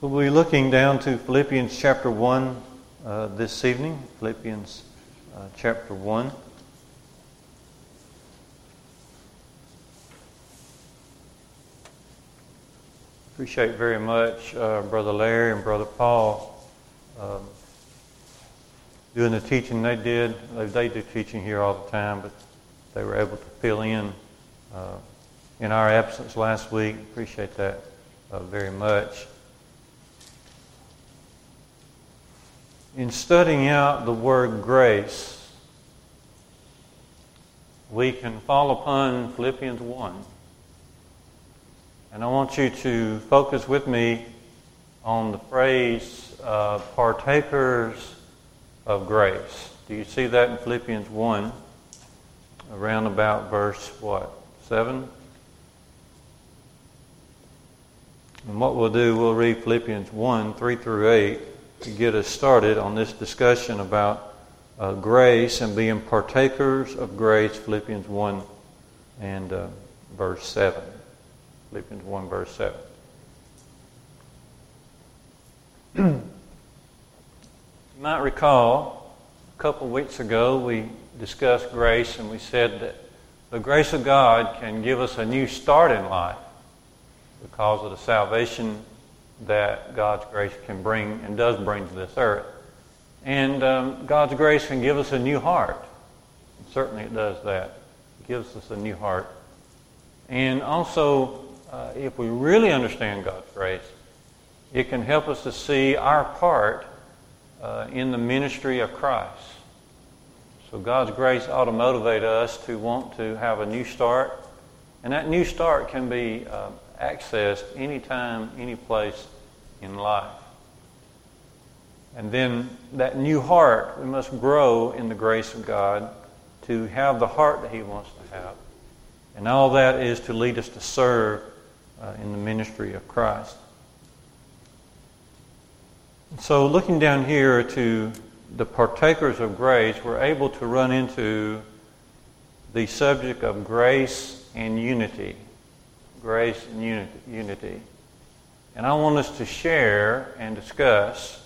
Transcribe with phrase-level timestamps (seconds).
[0.00, 2.62] So we'll be looking down to Philippians chapter 1
[3.04, 4.00] uh, this evening.
[4.20, 4.84] Philippians
[5.36, 6.30] uh, chapter 1.
[13.34, 16.64] Appreciate very much uh, Brother Larry and Brother Paul
[17.18, 17.42] um,
[19.16, 20.36] doing the teaching they did.
[20.54, 22.30] They, they, do teaching here all the time, but
[22.94, 24.12] they were able to fill in
[24.72, 24.94] uh,
[25.58, 26.94] in our absence last week.
[26.94, 27.80] Appreciate that
[28.30, 29.26] uh, very much.
[32.98, 35.48] In studying out the word grace,
[37.92, 40.24] we can fall upon Philippians 1.
[42.12, 44.26] And I want you to focus with me
[45.04, 48.16] on the phrase uh, partakers
[48.84, 49.70] of grace.
[49.86, 51.52] Do you see that in Philippians 1?
[52.72, 54.28] Around about verse what?
[54.64, 55.08] 7?
[58.48, 61.47] And what we'll do, we'll read Philippians 1 3 through 8
[61.80, 64.34] to get us started on this discussion about
[64.78, 68.42] uh, grace and being partakers of grace, Philippians 1
[69.20, 69.66] and uh,
[70.16, 70.82] verse 7.
[71.70, 72.80] Philippians 1, verse 7.
[75.96, 76.22] you
[78.00, 79.16] might recall
[79.56, 82.96] a couple weeks ago we discussed grace and we said that
[83.50, 86.36] the grace of God can give us a new start in life
[87.42, 88.84] because of the salvation
[89.46, 92.46] that God's grace can bring and does bring to this earth.
[93.24, 95.84] And um, God's grace can give us a new heart.
[96.72, 97.78] Certainly it does that.
[98.20, 99.30] It gives us a new heart.
[100.28, 103.82] And also, uh, if we really understand God's grace,
[104.72, 106.86] it can help us to see our part
[107.62, 109.42] uh, in the ministry of Christ.
[110.70, 114.38] So God's grace ought to motivate us to want to have a new start.
[115.02, 119.26] And that new start can be uh, accessed anytime, any place
[119.80, 120.30] in life.
[122.16, 126.10] And then that new heart, we must grow in the grace of God
[126.62, 128.54] to have the heart that He wants to have.
[129.36, 131.42] And all that is to lead us to serve
[132.00, 133.56] uh, in the ministry of Christ.
[136.40, 138.12] So, looking down here to
[138.56, 141.62] the partakers of grace, we're able to run into
[142.74, 145.36] the subject of grace and unity
[146.22, 146.82] grace and
[147.26, 147.80] unity.
[148.76, 151.44] And I want us to share and discuss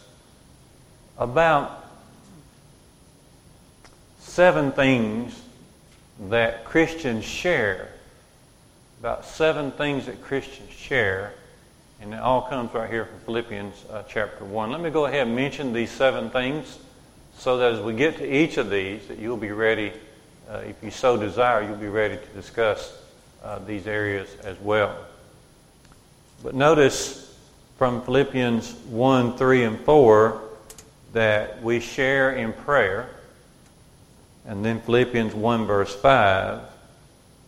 [1.19, 1.87] about
[4.19, 5.41] seven things
[6.29, 7.89] that Christians share.
[9.01, 11.35] About seven things that Christians share.
[12.01, 14.71] And it all comes right here from Philippians uh, chapter 1.
[14.71, 16.79] Let me go ahead and mention these seven things
[17.39, 19.93] so that as we get to each of these, that you'll be ready,
[20.51, 23.02] uh, if you so desire, you'll be ready to discuss
[23.43, 24.97] uh, these areas as well.
[26.43, 27.37] But notice
[27.79, 30.41] from Philippians 1, 3, and 4
[31.13, 33.09] that we share in prayer.
[34.47, 36.61] And then Philippians 1, verse 5,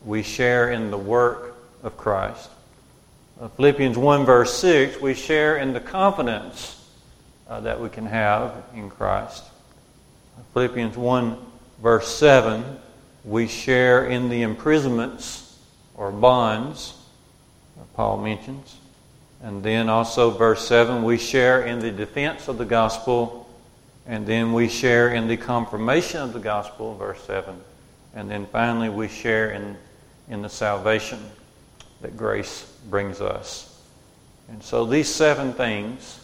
[0.05, 2.51] we share in the work of Christ.
[3.41, 6.89] Uh, Philippians 1, verse 6, we share in the confidence
[7.49, 9.45] uh, that we can have in Christ.
[10.53, 11.37] Philippians 1,
[11.83, 12.65] verse 7,
[13.25, 15.44] we share in the imprisonments
[15.95, 16.95] or bonds,
[17.95, 18.77] Paul mentions.
[19.43, 23.49] And then also, verse 7, we share in the defense of the gospel.
[24.07, 27.61] And then we share in the confirmation of the gospel, verse 7.
[28.15, 29.77] And then finally, we share in,
[30.29, 31.19] in the salvation
[32.01, 33.71] that grace brings us.
[34.49, 36.21] And so, these seven things,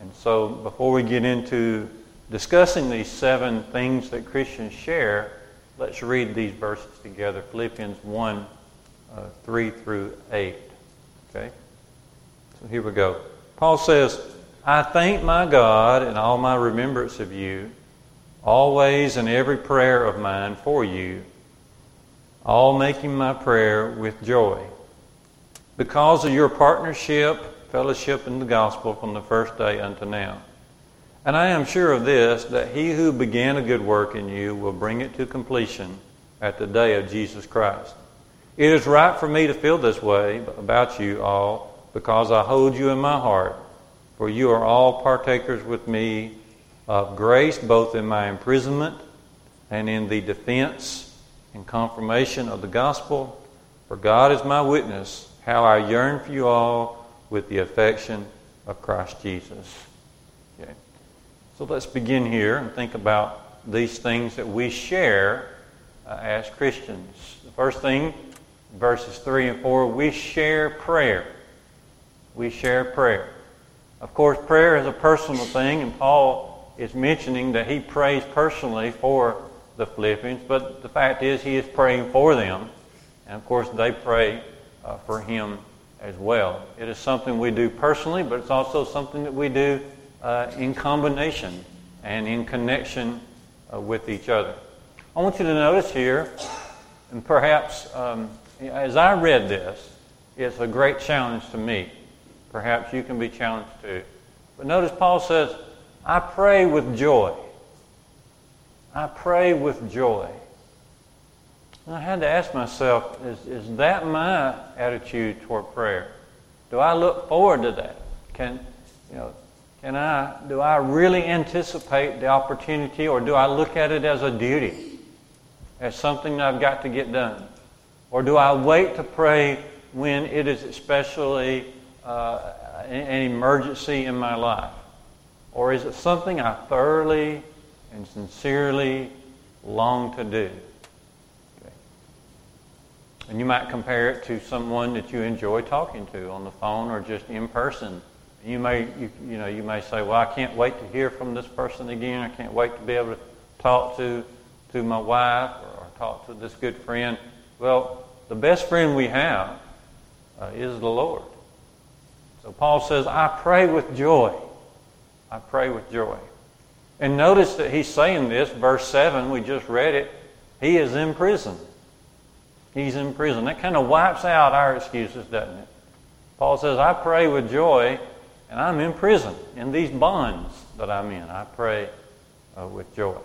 [0.00, 1.88] and so before we get into
[2.30, 5.32] discussing these seven things that Christians share,
[5.78, 8.46] let's read these verses together Philippians 1
[9.16, 10.54] uh, 3 through 8.
[11.30, 11.50] Okay?
[12.60, 13.20] So here we go.
[13.56, 14.20] Paul says,
[14.64, 17.70] I thank my God in all my remembrance of you,
[18.44, 21.22] always in every prayer of mine for you,
[22.44, 24.62] all making my prayer with joy.
[25.76, 30.42] Because of your partnership, fellowship in the gospel from the first day unto now.
[31.24, 34.54] And I am sure of this, that he who began a good work in you
[34.54, 35.98] will bring it to completion
[36.40, 37.94] at the day of Jesus Christ.
[38.60, 42.74] It is right for me to feel this way about you all because I hold
[42.74, 43.56] you in my heart,
[44.18, 46.32] for you are all partakers with me
[46.86, 48.98] of grace, both in my imprisonment
[49.70, 51.18] and in the defense
[51.54, 53.42] and confirmation of the gospel.
[53.88, 58.26] For God is my witness, how I yearn for you all with the affection
[58.66, 59.86] of Christ Jesus.
[60.60, 60.74] Okay.
[61.56, 65.48] So let's begin here and think about these things that we share
[66.06, 67.38] uh, as Christians.
[67.42, 68.12] The first thing
[68.74, 71.26] verses 3 and 4, we share prayer.
[72.34, 73.28] We share prayer.
[74.00, 78.90] Of course, prayer is a personal thing, and Paul is mentioning that he prays personally
[78.90, 79.42] for
[79.76, 82.70] the Philippians, but the fact is he is praying for them,
[83.26, 84.42] and of course they pray
[84.84, 85.58] uh, for him
[86.00, 86.62] as well.
[86.78, 89.80] It is something we do personally, but it's also something that we do
[90.22, 91.64] uh, in combination
[92.02, 93.20] and in connection
[93.72, 94.54] uh, with each other.
[95.14, 96.32] I want you to notice here,
[97.10, 98.30] and perhaps um,
[98.60, 99.96] as I read this,
[100.36, 101.90] it's a great challenge to me.
[102.52, 104.02] Perhaps you can be challenged too.
[104.56, 105.54] But notice Paul says,
[106.04, 107.34] I pray with joy.
[108.94, 110.28] I pray with joy.
[111.86, 116.12] And I had to ask myself, is, is that my attitude toward prayer?
[116.70, 117.96] Do I look forward to that?
[118.34, 118.60] Can,
[119.10, 119.34] you know,
[119.80, 124.22] can I, do I really anticipate the opportunity or do I look at it as
[124.22, 124.98] a duty?
[125.80, 127.46] As something that I've got to get done?
[128.10, 129.62] Or do I wait to pray
[129.92, 131.66] when it is especially
[132.04, 132.52] uh,
[132.88, 134.72] an emergency in my life?
[135.52, 137.42] Or is it something I thoroughly
[137.92, 139.10] and sincerely
[139.64, 140.50] long to do?
[141.60, 141.74] Okay.
[143.28, 146.90] And you might compare it to someone that you enjoy talking to on the phone
[146.90, 148.02] or just in person.
[148.44, 151.34] You may, you, you know, you may say, well, I can't wait to hear from
[151.34, 152.22] this person again.
[152.22, 153.20] I can't wait to be able to
[153.58, 154.24] talk to,
[154.72, 157.18] to my wife or, or talk to this good friend.
[157.60, 159.60] Well, the best friend we have
[160.40, 161.22] uh, is the Lord.
[162.42, 164.34] So Paul says, I pray with joy.
[165.30, 166.16] I pray with joy.
[166.98, 170.10] And notice that he's saying this, verse 7, we just read it.
[170.60, 171.56] He is in prison.
[172.72, 173.44] He's in prison.
[173.44, 175.68] That kind of wipes out our excuses, doesn't it?
[176.38, 177.98] Paul says, I pray with joy,
[178.50, 181.28] and I'm in prison in these bonds that I'm in.
[181.28, 181.90] I pray
[182.58, 183.18] uh, with joy.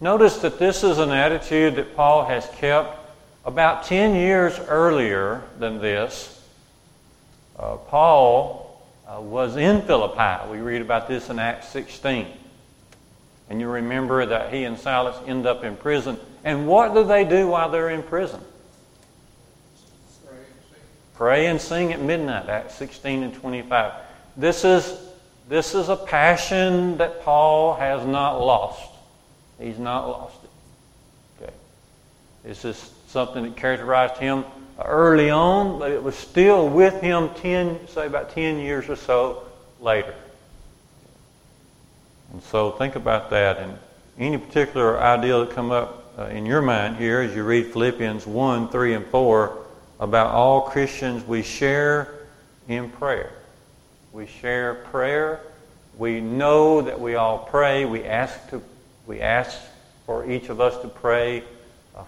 [0.00, 3.03] Notice that this is an attitude that Paul has kept
[3.44, 6.42] about 10 years earlier than this.
[7.58, 10.50] Uh, Paul uh, was in Philippi.
[10.50, 12.26] We read about this in Acts 16.
[13.50, 16.18] And you remember that he and Silas end up in prison.
[16.42, 18.40] And what do they do while they're in prison?
[20.24, 20.80] Pray and sing.
[21.14, 23.92] Pray and sing at midnight, Acts 16 and 25.
[24.36, 24.98] This is,
[25.48, 28.90] this is a passion that Paul has not lost.
[29.60, 31.42] He's not lost it.
[31.42, 31.54] Okay.
[32.42, 34.44] This is something that characterized him
[34.84, 39.44] early on, but it was still with him 10, say about 10 years or so
[39.80, 40.12] later.
[42.32, 43.78] And so think about that and
[44.18, 48.26] any particular idea that come up uh, in your mind here as you read Philippians
[48.26, 49.58] 1, 3, and 4
[50.00, 52.26] about all Christians, we share
[52.66, 53.32] in prayer.
[54.12, 55.40] We share prayer.
[55.96, 57.84] We know that we all pray.
[57.84, 58.60] We ask to
[59.06, 59.56] we ask
[60.04, 61.44] for each of us to pray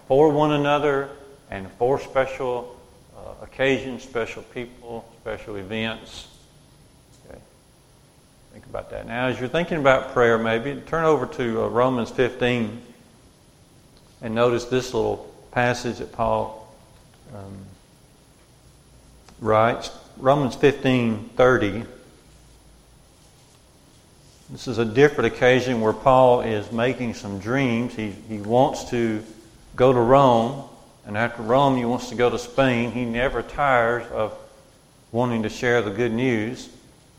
[0.07, 1.09] for one another
[1.49, 2.77] and for special
[3.15, 6.27] uh, occasions, special people, special events.
[7.27, 7.39] Okay.
[8.53, 9.07] Think about that.
[9.07, 12.81] Now, as you're thinking about prayer, maybe turn over to uh, Romans 15
[14.21, 16.67] and notice this little passage that Paul
[17.33, 17.57] um,
[19.39, 19.91] writes.
[20.17, 21.83] Romans 15 30.
[24.49, 27.93] This is a different occasion where Paul is making some dreams.
[27.95, 29.21] He, he wants to
[29.77, 30.67] go to Rome
[31.07, 32.91] and after Rome, he wants to go to Spain.
[32.91, 34.37] He never tires of
[35.13, 36.67] wanting to share the good news.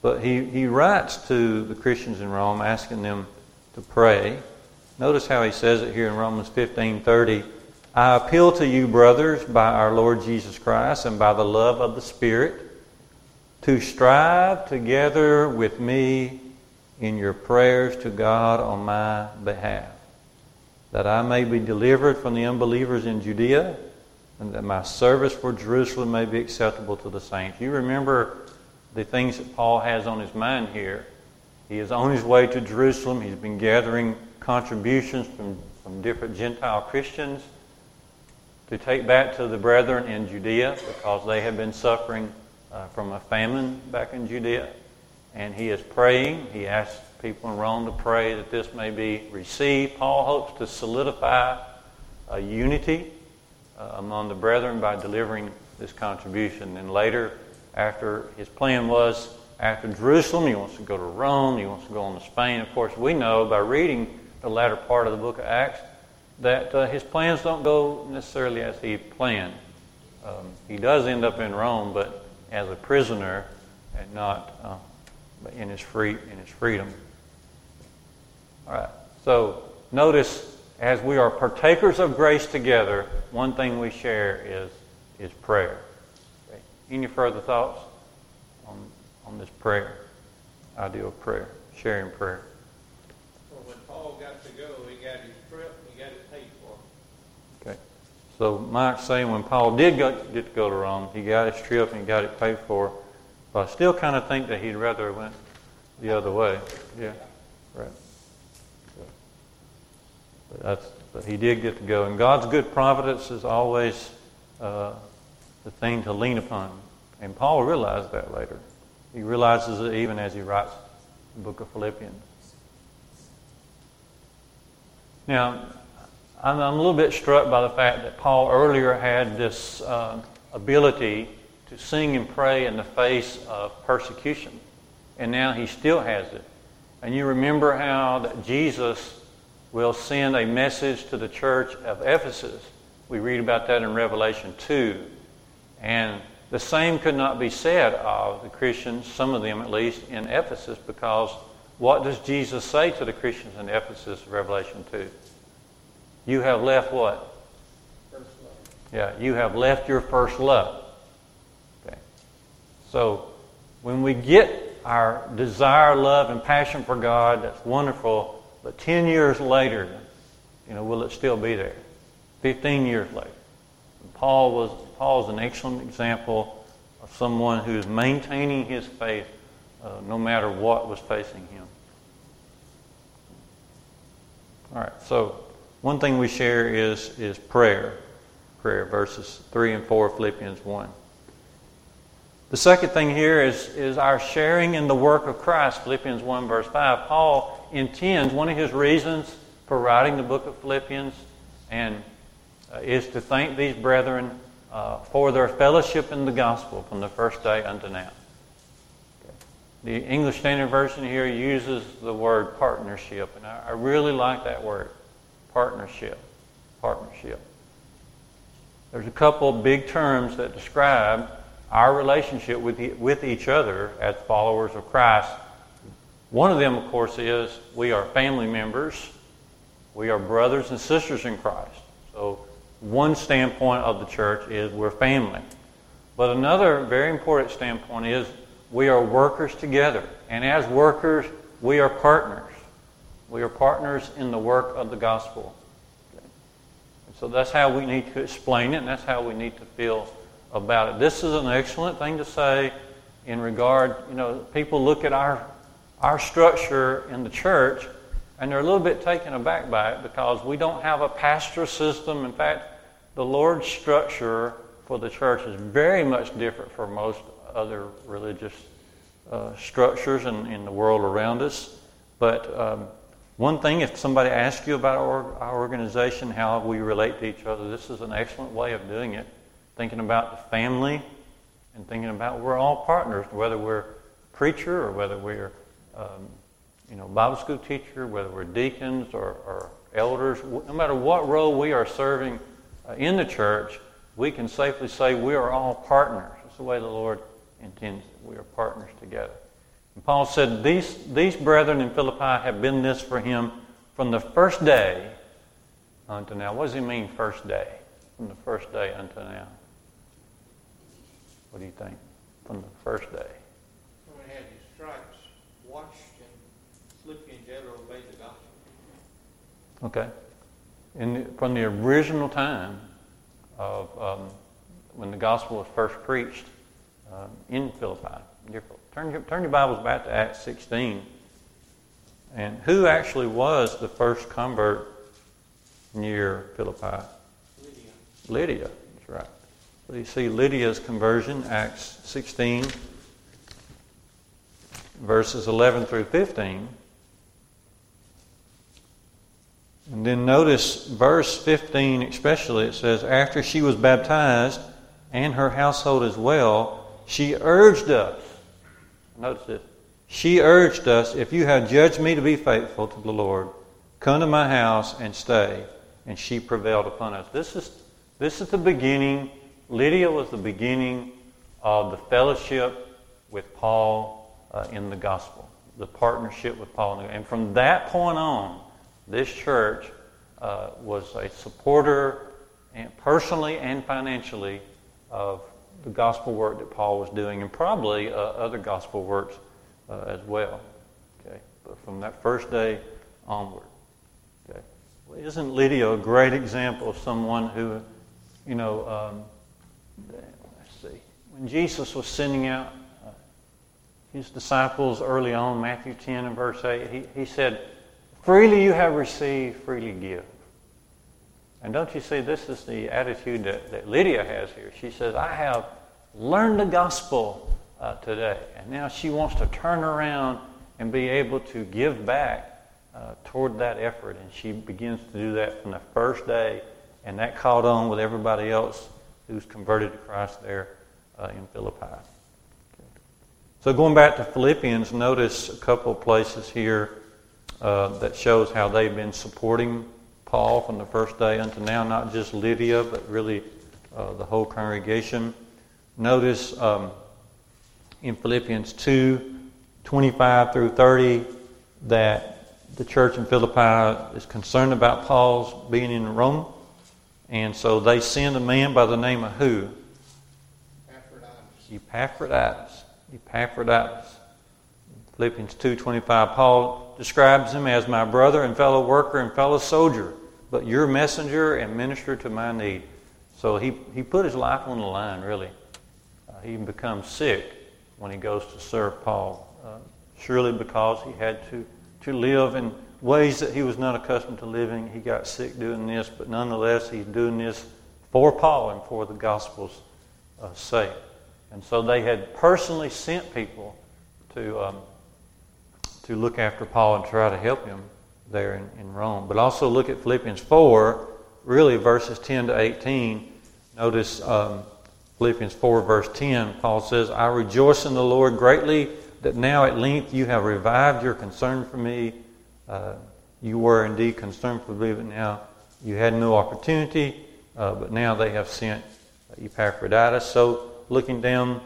[0.02, 3.26] But he, he writes to the Christians in Rome asking them
[3.74, 4.38] to pray.
[4.98, 7.44] Notice how he says it here in Romans 15:30.
[7.94, 11.94] I appeal to you, brothers, by our Lord Jesus Christ and by the love of
[11.94, 12.60] the Spirit,
[13.62, 16.40] to strive together with me
[17.00, 19.97] in your prayers to God on my behalf
[20.92, 23.76] that I may be delivered from the unbelievers in Judea,
[24.40, 27.60] and that my service for Jerusalem may be acceptable to the saints.
[27.60, 28.38] You remember
[28.94, 31.06] the things that Paul has on his mind here.
[31.68, 33.20] He is on his way to Jerusalem.
[33.20, 37.42] He's been gathering contributions from, from different Gentile Christians
[38.68, 42.32] to take back to the brethren in Judea because they have been suffering
[42.72, 44.68] uh, from a famine back in Judea.
[45.34, 46.46] And he is praying.
[46.52, 49.96] He asks people in Rome to pray that this may be received.
[49.96, 51.58] Paul hopes to solidify
[52.30, 53.10] a unity
[53.78, 56.76] uh, among the brethren by delivering this contribution.
[56.76, 57.32] And later,
[57.74, 61.92] after his plan was after Jerusalem, he wants to go to Rome, he wants to
[61.92, 62.60] go on to Spain.
[62.60, 65.80] Of course, we know by reading the latter part of the book of Acts
[66.40, 69.54] that uh, his plans don't go necessarily as he planned.
[70.24, 73.46] Um, he does end up in Rome, but as a prisoner
[73.96, 74.76] and not uh,
[75.56, 76.92] in his free in his freedom.
[78.68, 78.88] All right.
[79.24, 84.70] So notice as we are partakers of grace together, one thing we share is,
[85.18, 85.78] is prayer.
[86.48, 86.60] Okay.
[86.90, 87.80] Any further thoughts
[88.66, 88.76] on,
[89.26, 89.98] on this prayer?
[90.78, 92.42] idea of prayer, sharing prayer.
[93.50, 97.68] Well, when Paul got to go, he got his trip, he got it paid for.
[97.68, 97.78] Okay.
[98.38, 101.60] So Mike's saying when Paul did go, get to go to Rome, he got his
[101.62, 102.92] trip and he got it paid for.
[103.52, 105.34] But I still kind of think that he'd rather have went
[106.00, 106.60] the other way.
[106.98, 107.12] Yeah.
[107.74, 107.88] Right.
[108.96, 109.08] But
[110.60, 112.04] that's but he did get to go.
[112.04, 114.10] And God's good providence is always
[114.60, 114.92] uh,
[115.64, 116.78] the thing to lean upon.
[117.20, 118.58] And Paul realized that later.
[119.14, 120.70] He realizes it even as he writes
[121.34, 122.22] the book of Philippians.
[125.26, 125.66] Now,
[126.42, 130.22] I'm, I'm a little bit struck by the fact that Paul earlier had this uh,
[130.52, 131.28] ability
[131.70, 134.60] to sing and pray in the face of persecution.
[135.18, 136.44] And now he still has it.
[137.02, 139.17] And you remember how that Jesus
[139.72, 142.62] will send a message to the church of Ephesus.
[143.08, 145.04] We read about that in Revelation 2.
[145.80, 146.20] And
[146.50, 150.26] the same could not be said of the Christians, some of them at least, in
[150.26, 151.30] Ephesus, because
[151.78, 155.08] what does Jesus say to the Christians in Ephesus, Revelation 2?
[156.26, 157.34] You have left what?
[158.10, 158.52] First love.
[158.92, 160.84] Yeah, you have left your first love.
[161.86, 161.96] Okay.
[162.90, 163.30] So
[163.82, 168.37] when we get our desire, love, and passion for God, that's wonderful.
[168.68, 169.88] But 10 years later,
[170.68, 171.74] you know, will it still be there?
[172.42, 173.30] 15 years later.
[174.12, 176.66] Paul was Paul's an excellent example
[177.02, 179.26] of someone who's maintaining his faith
[179.82, 181.64] uh, no matter what was facing him.
[184.74, 185.42] All right, so
[185.80, 187.96] one thing we share is, is prayer.
[188.60, 190.90] Prayer, verses 3 and 4 Philippians 1.
[192.50, 196.46] The second thing here is, is our sharing in the work of Christ, Philippians 1,
[196.46, 197.08] verse 5.
[197.08, 199.34] Paul intends, one of his reasons
[199.66, 201.14] for writing the book of Philippians,
[201.70, 202.02] and
[202.72, 204.38] uh, is to thank these brethren
[204.72, 208.10] uh, for their fellowship in the gospel from the first day unto now.
[209.84, 214.62] The English Standard Version here uses the word partnership, and I, I really like that
[214.64, 214.90] word
[215.52, 216.18] partnership.
[216.80, 217.40] Partnership.
[218.92, 221.30] There's a couple big terms that describe
[221.70, 225.30] our relationship with, with each other as followers of Christ.
[226.30, 229.10] One of them, of course, is we are family members.
[229.94, 231.80] We are brothers and sisters in Christ.
[232.12, 232.46] So
[232.80, 235.40] one standpoint of the church is we're family.
[236.16, 238.26] But another very important standpoint is
[238.70, 240.02] we are workers together.
[240.28, 241.26] And as workers,
[241.62, 242.52] we are partners.
[243.30, 245.54] We are partners in the work of the gospel.
[247.06, 249.64] And so that's how we need to explain it, and that's how we need to
[249.64, 250.12] feel
[250.52, 250.98] about it.
[250.98, 252.72] This is an excellent thing to say
[253.26, 255.44] in regard, you know, people look at our,
[256.00, 257.86] our structure in the church
[258.38, 261.66] and they're a little bit taken aback by it because we don't have a pastor
[261.66, 262.24] system.
[262.24, 262.62] In fact,
[263.16, 264.54] the Lord's structure
[264.86, 267.20] for the church is very much different from most
[267.52, 268.52] other religious
[269.30, 271.76] uh, structures in, in the world around us.
[272.20, 272.86] But um,
[273.36, 277.44] one thing, if somebody asks you about our, our organization, how we relate to each
[277.44, 279.26] other, this is an excellent way of doing it.
[279.76, 281.02] Thinking about the family
[281.74, 283.84] and thinking about we're all partners, whether we're
[284.32, 285.52] preacher or whether we're
[285.98, 286.28] um,
[286.88, 291.58] you know, Bible school teacher, whether we're deacons or, or elders, no matter what role
[291.58, 292.38] we are serving
[292.88, 293.78] uh, in the church,
[294.16, 296.32] we can safely say we are all partners.
[296.42, 297.20] That's the way the Lord
[297.62, 298.10] intends it.
[298.24, 299.32] We are partners together.
[299.94, 303.52] And Paul said, these, these brethren in Philippi have been this for him
[303.94, 305.10] from the first day
[306.08, 306.54] unto now.
[306.54, 307.66] What does he mean, first day?
[308.16, 309.48] From the first day until now.
[311.50, 311.96] What do you think?
[312.46, 313.26] From the first day.
[314.06, 315.18] When he had his stripes
[315.66, 315.92] washed
[317.04, 318.48] Philippians ever obeyed the gospel.
[319.82, 320.08] Okay.
[320.98, 322.80] In, from the original time
[323.58, 324.28] of um,
[324.94, 326.44] when the gospel was first preached
[327.12, 328.14] um, in Philippi.
[328.92, 331.02] Turn your, turn your Bibles back to Acts 16.
[332.34, 334.88] And who actually was the first convert
[335.94, 337.04] near Philippi?
[337.62, 337.90] Lydia.
[338.28, 339.26] Lydia, that's right.
[339.86, 342.66] So you see Lydia's conversion, Acts 16,
[345.00, 346.68] verses 11 through 15.
[349.90, 354.60] And then notice verse 15 especially, it says, After she was baptized,
[355.12, 358.20] and her household as well, she urged us.
[359.16, 359.62] Notice this.
[360.06, 363.48] She urged us, If you have judged me to be faithful to the Lord,
[364.00, 365.64] come to my house and stay.
[366.06, 367.26] And she prevailed upon us.
[367.32, 367.70] This is,
[368.18, 369.30] this is the beginning.
[369.68, 371.12] Lydia was the beginning
[371.62, 372.96] of the fellowship
[373.30, 377.00] with Paul uh, in the gospel, the partnership with Paul.
[377.00, 378.60] And from that point on,
[379.08, 379.86] this church
[380.40, 382.32] uh, was a supporter
[382.74, 384.60] and personally and financially
[385.10, 385.42] of
[385.84, 389.36] the gospel work that Paul was doing and probably uh, other gospel works
[389.88, 390.60] uh, as well.
[391.20, 392.78] Okay, but from that first day
[393.26, 393.64] onward.
[394.48, 394.60] Okay,
[395.06, 397.80] well, isn't Lydia a great example of someone who,
[398.46, 399.22] you know, um,
[400.12, 401.00] let's see,
[401.32, 402.72] when Jesus was sending out
[403.04, 403.10] uh,
[404.12, 407.60] his disciples early on, Matthew 10 and verse 8, he, he said,
[408.22, 410.24] "Freely you have received, freely give."
[411.62, 414.72] And don't you see, this is the attitude that, that Lydia has here.
[414.80, 415.66] She says, I have
[416.14, 418.38] learned the gospel uh, today.
[418.56, 420.38] And now she wants to turn around
[420.78, 422.62] and be able to give back
[422.94, 424.16] uh, toward that effort.
[424.20, 426.62] And she begins to do that from the first day.
[427.04, 428.88] And that caught on with everybody else
[429.26, 430.68] who's converted to Christ there
[431.18, 431.86] uh, in Philippi.
[433.60, 436.97] So going back to Philippians, notice a couple places here
[437.60, 439.84] uh, that shows how they've been supporting
[440.24, 443.42] Paul from the first day until now, not just Lydia, but really
[443.96, 445.34] uh, the whole congregation.
[445.96, 446.90] Notice um,
[448.02, 449.36] in Philippians 2
[449.84, 451.24] 25 through 30
[451.86, 452.38] that
[452.76, 456.46] the church in Philippi is concerned about Paul's being in Rome.
[457.30, 459.68] And so they send a man by the name of who?
[460.88, 461.72] Epaphroditus.
[461.72, 462.84] Epaphroditus.
[463.14, 464.16] Epaphroditus.
[465.16, 470.12] Philippians 2.25, Paul describes him as my brother and fellow worker and fellow soldier,
[470.50, 472.82] but your messenger and minister to my need.
[473.36, 475.48] So he, he put his life on the line, really.
[476.28, 477.44] Uh, he becomes sick
[477.98, 479.78] when he goes to serve Paul, uh,
[480.18, 481.64] surely because he had to,
[482.02, 484.90] to live in ways that he was not accustomed to living.
[484.92, 487.64] He got sick doing this, but nonetheless, he's doing this
[488.10, 489.80] for Paul and for the gospel's
[490.42, 490.90] uh, sake.
[491.52, 493.76] And so they had personally sent people
[494.34, 494.76] to, um,
[496.08, 497.82] to look after Paul and try to help him
[498.30, 499.28] there in, in Rome.
[499.28, 501.06] But also look at Philippians 4,
[501.44, 503.30] really verses 10 to 18.
[503.76, 504.62] Notice um,
[505.18, 508.88] Philippians 4, verse 10, Paul says, I rejoice in the Lord greatly
[509.20, 512.14] that now at length you have revived your concern for me.
[512.66, 512.94] Uh,
[513.42, 515.42] you were indeed concerned for me, but now
[515.84, 517.16] you had no opportunity,
[517.54, 518.82] uh, but now they have sent
[519.38, 520.24] Epaphroditus.
[520.24, 521.60] So, looking down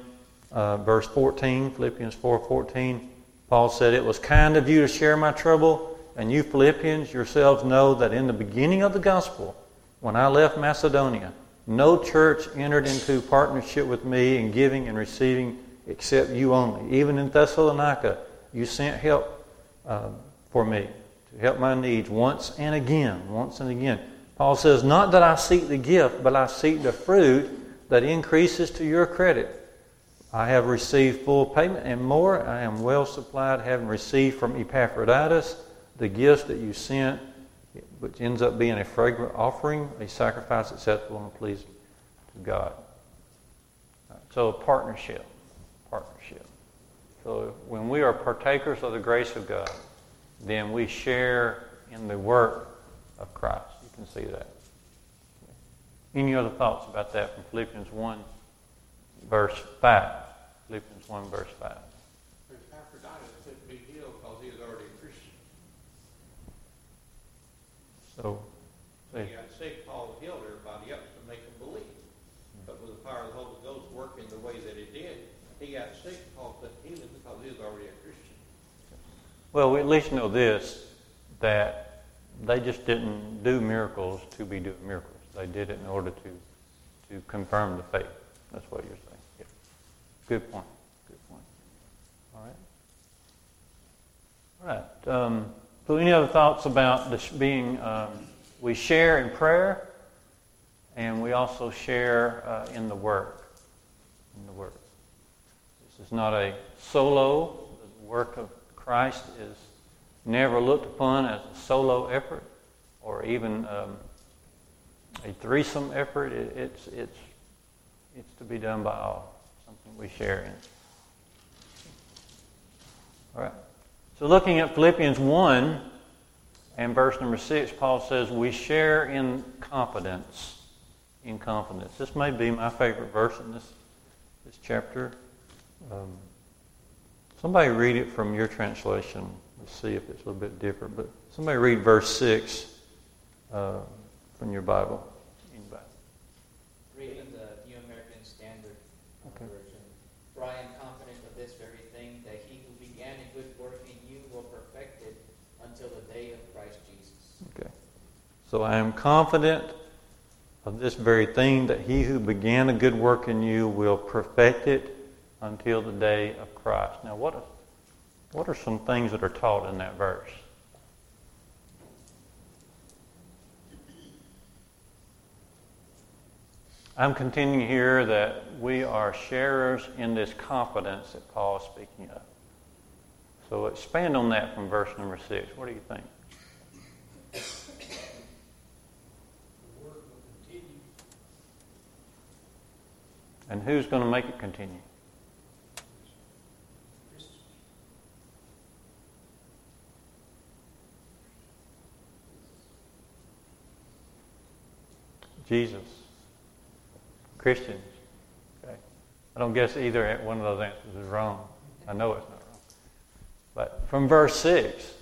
[0.50, 3.08] uh, verse 14, Philippians 4 14,
[3.52, 7.64] Paul said, It was kind of you to share my trouble, and you Philippians yourselves
[7.64, 9.54] know that in the beginning of the gospel,
[10.00, 11.34] when I left Macedonia,
[11.66, 16.98] no church entered into partnership with me in giving and receiving except you only.
[16.98, 18.20] Even in Thessalonica,
[18.54, 19.46] you sent help
[19.86, 20.08] uh,
[20.50, 20.88] for me
[21.34, 24.00] to help my needs once and again, once and again.
[24.38, 27.50] Paul says, Not that I seek the gift, but I seek the fruit
[27.90, 29.61] that increases to your credit.
[30.32, 32.46] I have received full payment and more.
[32.46, 35.56] I am well supplied, having received from Epaphroditus
[35.98, 37.20] the gifts that you sent
[38.00, 41.68] which ends up being a fragrant offering, a sacrifice acceptable and pleasing
[42.34, 42.72] to God.
[44.34, 45.24] So, a partnership.
[45.88, 46.44] Partnership.
[47.22, 49.70] So, when we are partakers of the grace of God,
[50.44, 52.76] then we share in the work
[53.18, 53.66] of Christ.
[53.84, 54.48] You can see that.
[56.14, 58.18] Any other thoughts about that from Philippians 1,
[59.30, 60.21] verse 5?
[61.02, 61.76] Philippians 1, verse 5.
[68.16, 68.38] So,
[69.10, 71.82] When he got sick, Paul healed everybody else to make them believe.
[71.82, 72.66] Hmm.
[72.66, 75.16] But with the power of the Holy Ghost working the way that it did,
[75.58, 78.36] he got sick, Paul couldn't heal him because he was already a Christian.
[79.52, 80.86] Well, we at least know this
[81.40, 82.04] that
[82.44, 85.16] they just didn't do miracles to be doing miracles.
[85.34, 88.06] They did it in order to, to confirm the faith.
[88.52, 89.22] That's what you're saying.
[89.40, 89.46] Yeah.
[90.28, 90.66] Good point.
[92.42, 92.48] All
[94.66, 94.76] right.
[95.06, 95.14] All right.
[95.14, 95.46] Um,
[95.86, 97.80] so, any other thoughts about this being?
[97.80, 98.08] Um,
[98.60, 99.88] we share in prayer,
[100.96, 103.52] and we also share uh, in the work.
[104.36, 104.74] In the work.
[105.98, 107.68] This is not a solo.
[108.00, 109.56] The work of Christ is
[110.24, 112.44] never looked upon as a solo effort,
[113.02, 113.96] or even um,
[115.24, 116.32] a threesome effort.
[116.32, 117.18] It, it's it's
[118.16, 119.34] it's to be done by all.
[119.66, 120.52] Something we share in.
[123.34, 123.52] All right.
[124.18, 125.80] So, looking at Philippians 1
[126.78, 130.60] and verse number 6, Paul says, We share in confidence.
[131.24, 131.92] In confidence.
[131.96, 133.72] This may be my favorite verse in this,
[134.44, 135.12] this chapter.
[135.90, 136.10] Um,
[137.40, 139.28] somebody read it from your translation.
[139.58, 140.96] Let's see if it's a little bit different.
[140.96, 142.66] But somebody read verse 6
[143.52, 143.80] uh,
[144.38, 145.12] from your Bible.
[147.02, 148.78] Reading the New American Standard
[149.34, 149.50] okay.
[149.50, 149.82] Version.
[150.36, 153.82] For I am confident of this very thing, that he who began a good work
[153.90, 155.18] in you will perfect it
[155.66, 157.18] until the day of Christ Jesus.
[157.58, 157.70] Okay.
[158.52, 159.64] So I am confident
[160.66, 164.68] of this very thing, that he who began a good work in you will perfect
[164.68, 164.94] it
[165.40, 167.02] until the day of Christ.
[167.02, 167.40] Now, what a,
[168.36, 170.28] What are some things that are taught in that verse?
[176.98, 182.20] I'm continuing here that we are sharers in this confidence that Paul is speaking of.
[183.48, 185.56] So expand on that from verse number six.
[185.56, 186.02] What do you think?
[193.52, 194.78] And who's going to make it continue?
[205.46, 205.82] Jesus.
[207.36, 207.78] Christians.
[208.64, 208.72] Okay.
[209.36, 211.46] I don't guess either one of those answers is wrong.
[211.86, 212.60] I know it's not wrong.
[213.54, 214.94] But from verse 6,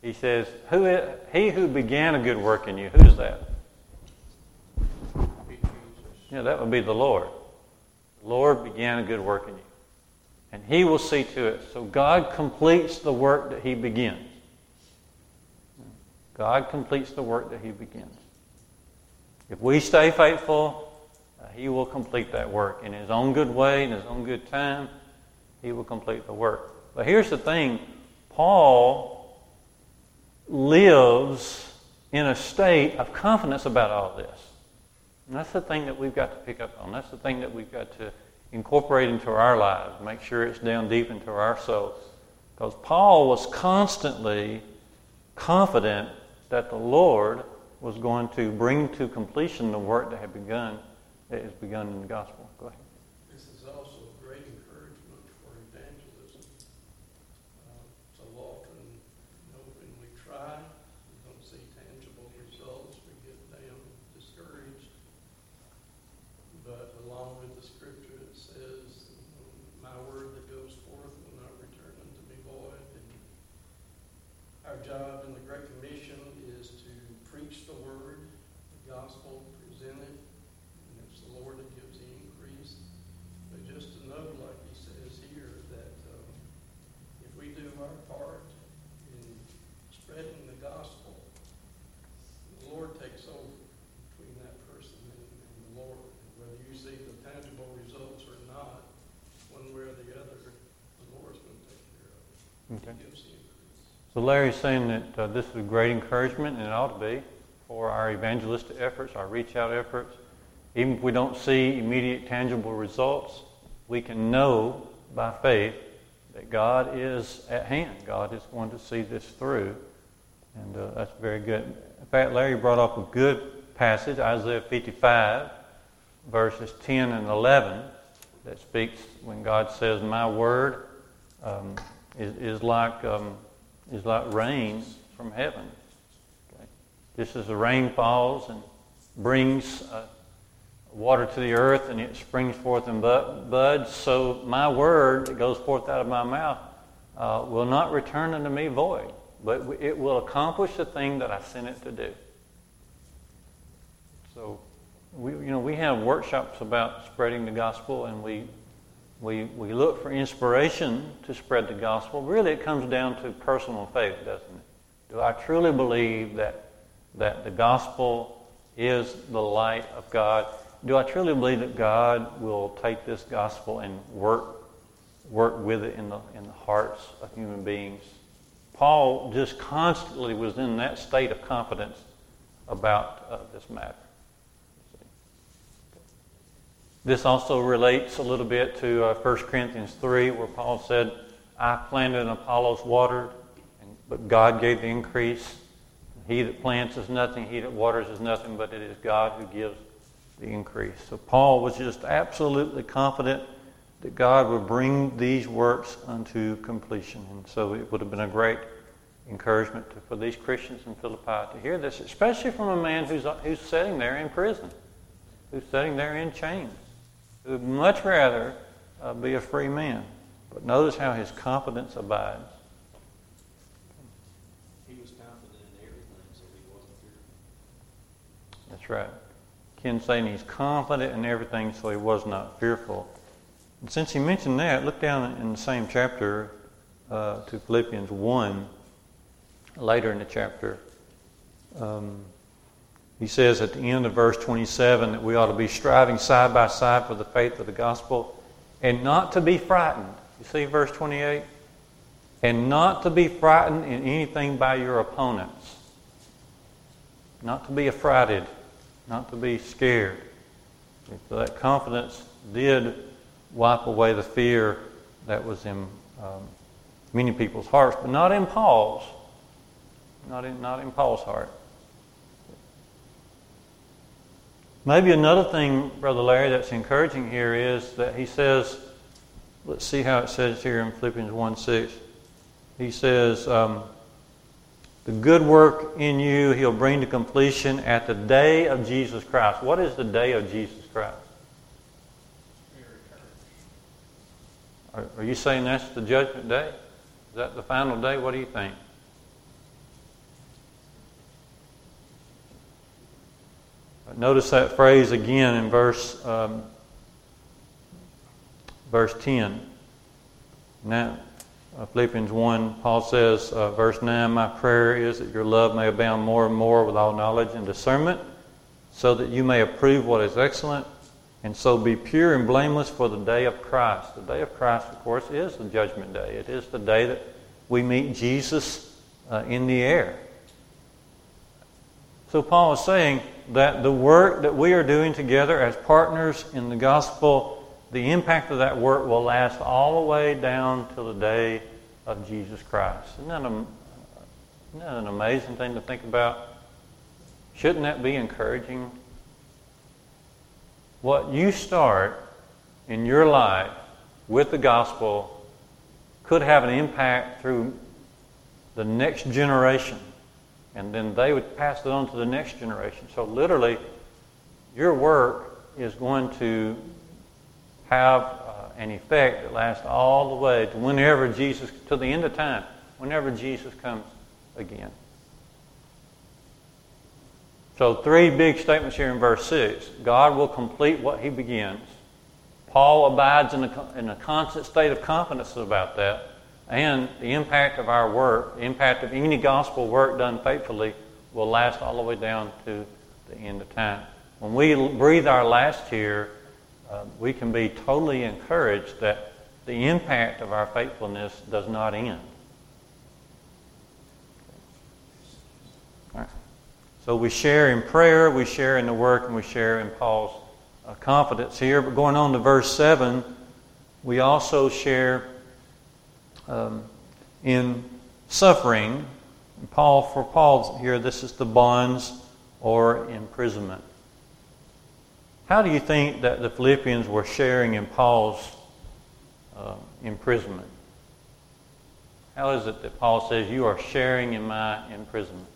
[0.00, 3.42] he says, who is, He who began a good work in you, who's that?
[6.30, 7.28] Yeah, that would be the Lord.
[8.24, 9.62] Lord began a good work in you.
[10.52, 11.60] And He will see to it.
[11.72, 14.28] So God completes the work that He begins.
[16.34, 18.16] God completes the work that He begins.
[19.50, 20.92] If we stay faithful,
[21.40, 24.48] uh, He will complete that work in His own good way, in His own good
[24.50, 24.88] time.
[25.60, 26.72] He will complete the work.
[26.94, 27.78] But here's the thing
[28.30, 29.38] Paul
[30.48, 31.72] lives
[32.12, 34.53] in a state of confidence about all this.
[35.26, 36.92] And that's the thing that we've got to pick up on.
[36.92, 38.12] That's the thing that we've got to
[38.52, 41.98] incorporate into our lives, make sure it's down deep into our souls.
[42.54, 44.62] Because Paul was constantly
[45.34, 46.08] confident
[46.50, 47.42] that the Lord
[47.80, 50.78] was going to bring to completion the work that had begun,
[51.30, 52.48] that has begun in the gospel.
[52.60, 52.83] Go ahead.
[104.14, 107.20] So Larry's saying that uh, this is a great encouragement, and it ought to be,
[107.66, 110.16] for our evangelistic efforts, our reach out efforts.
[110.76, 113.40] Even if we don't see immediate tangible results,
[113.88, 115.74] we can know by faith
[116.32, 117.96] that God is at hand.
[118.06, 119.74] God is going to see this through.
[120.54, 121.64] And uh, that's very good.
[121.64, 125.50] In fact, Larry brought up a good passage, Isaiah 55,
[126.30, 127.82] verses 10 and 11,
[128.44, 130.86] that speaks when God says, My word
[131.42, 131.74] um,
[132.16, 133.36] is, is like um,
[133.94, 134.82] is like rain
[135.16, 135.64] from heaven.
[136.52, 136.64] Okay?
[137.16, 138.60] Just as the rain falls and
[139.16, 140.06] brings uh,
[140.92, 145.58] water to the earth and it springs forth in buds, so my word that goes
[145.58, 146.58] forth out of my mouth
[147.16, 149.12] uh, will not return unto me void,
[149.44, 152.12] but it will accomplish the thing that I sent it to do.
[154.34, 154.58] So,
[155.12, 158.48] we, you know, we have workshops about spreading the gospel, and we
[159.24, 162.20] we, we look for inspiration to spread the gospel.
[162.20, 164.64] Really, it comes down to personal faith, doesn't it?
[165.10, 166.66] Do I truly believe that,
[167.14, 170.46] that the gospel is the light of God?
[170.84, 174.62] Do I truly believe that God will take this gospel and work,
[175.30, 178.02] work with it in the, in the hearts of human beings?
[178.74, 181.96] Paul just constantly was in that state of confidence
[182.68, 183.94] about uh, this matter.
[187.04, 191.12] This also relates a little bit to uh, 1 Corinthians 3, where Paul said,
[191.58, 193.28] I planted and Apollos watered,
[194.08, 195.56] but God gave the increase.
[196.26, 199.46] He that plants is nothing, he that waters is nothing, but it is God who
[199.48, 199.76] gives
[200.40, 200.94] the increase.
[201.10, 203.42] So Paul was just absolutely confident
[204.00, 207.26] that God would bring these works unto completion.
[207.32, 208.60] And so it would have been a great
[209.28, 213.24] encouragement to, for these Christians in Philippi to hear this, especially from a man who's,
[213.42, 214.70] who's sitting there in prison,
[215.50, 216.72] who's sitting there in chains
[217.44, 218.54] who would much rather
[219.02, 220.04] uh, be a free man.
[220.52, 222.42] But notice how his confidence abides.
[224.88, 228.70] He was confident in everything, so he wasn't fearful.
[228.70, 229.10] That's right.
[229.82, 233.08] Ken saying he's confident in everything, so he was not fearful.
[233.80, 236.52] And since he mentioned that, look down in the same chapter
[237.10, 238.66] uh, to Philippians 1,
[239.76, 240.78] later in the chapter.
[241.78, 242.24] Um,
[243.18, 246.52] he says at the end of verse 27 that we ought to be striving side
[246.52, 248.42] by side for the faith of the gospel
[248.82, 250.12] and not to be frightened.
[250.40, 251.42] You see verse 28?
[252.44, 255.76] and not to be frightened in anything by your opponents.
[257.42, 258.44] Not to be affrighted,
[259.08, 260.20] not to be scared.
[261.30, 262.22] So that confidence
[262.52, 262.94] did
[263.54, 264.78] wipe away the fear
[265.26, 265.86] that was in
[266.22, 266.42] um,
[267.14, 269.04] many people's hearts, but not in Paul's.
[270.28, 271.50] Not in, not in Paul's heart.
[274.86, 278.78] Maybe another thing, Brother Larry, that's encouraging here is that he says,
[279.64, 281.92] let's see how it says here in Philippians 1 6.
[282.76, 283.84] He says, um,
[285.06, 289.62] The good work in you he'll bring to completion at the day of Jesus Christ.
[289.62, 291.16] What is the day of Jesus Christ?
[294.92, 296.68] Are, are you saying that's the judgment day?
[296.68, 298.18] Is that the final day?
[298.18, 298.74] What do you think?
[304.16, 306.62] Notice that phrase again in verse um,
[308.94, 309.60] verse 10.
[310.84, 311.18] Now,
[311.76, 315.88] uh, Philippians 1, Paul says, uh, verse 9, My prayer is that your love may
[315.88, 318.20] abound more and more with all knowledge and discernment,
[318.92, 320.86] so that you may approve what is excellent,
[321.42, 324.14] and so be pure and blameless for the day of Christ.
[324.14, 326.36] The day of Christ, of course, is the judgment day.
[326.36, 327.20] It is the day that
[327.68, 328.96] we meet Jesus
[329.28, 330.16] uh, in the air.
[332.34, 333.20] So Paul is saying
[333.52, 338.50] that the work that we are doing together as partners in the gospel, the impact
[338.50, 341.62] of that work will last all the way down to the day
[342.06, 343.08] of Jesus Christ.
[343.20, 346.56] Isn't that, a, isn't that an amazing thing to think about?
[347.54, 348.90] Shouldn't that be encouraging?
[351.02, 352.20] What you start
[352.88, 353.70] in your life
[354.26, 355.46] with the gospel
[356.24, 357.78] could have an impact through
[358.74, 360.00] the next generation
[360.74, 363.06] and then they would pass it on to the next generation.
[363.14, 363.78] So literally,
[364.76, 366.76] your work is going to
[367.88, 372.24] have uh, an effect that lasts all the way to whenever Jesus, to the end
[372.24, 372.64] of time,
[372.98, 374.04] whenever Jesus comes
[374.56, 374.90] again.
[377.76, 379.88] So, three big statements here in verse 6.
[380.04, 381.80] God will complete what he begins.
[382.68, 386.33] Paul abides in a, in a constant state of confidence about that.
[386.68, 390.94] And the impact of our work, the impact of any gospel work done faithfully,
[391.32, 392.86] will last all the way down to
[393.28, 394.02] the end of time.
[394.38, 396.30] When we breathe our last here,
[396.90, 399.32] uh, we can be totally encouraged that
[399.66, 402.20] the impact of our faithfulness does not end.
[407.04, 410.32] So we share in prayer, we share in the work, and we share in Paul's
[410.86, 411.82] uh, confidence here.
[411.82, 413.22] But going on to verse 7,
[414.02, 415.28] we also share
[416.48, 416.84] um,
[417.42, 417.84] in
[418.28, 419.04] suffering.
[419.70, 422.12] Paul, for Paul here, this is the bonds
[422.60, 423.82] or imprisonment.
[425.46, 428.56] How do you think that the Philippians were sharing in Paul's
[429.56, 430.68] uh, imprisonment?
[432.34, 435.46] How is it that Paul says, You are sharing in my imprisonment?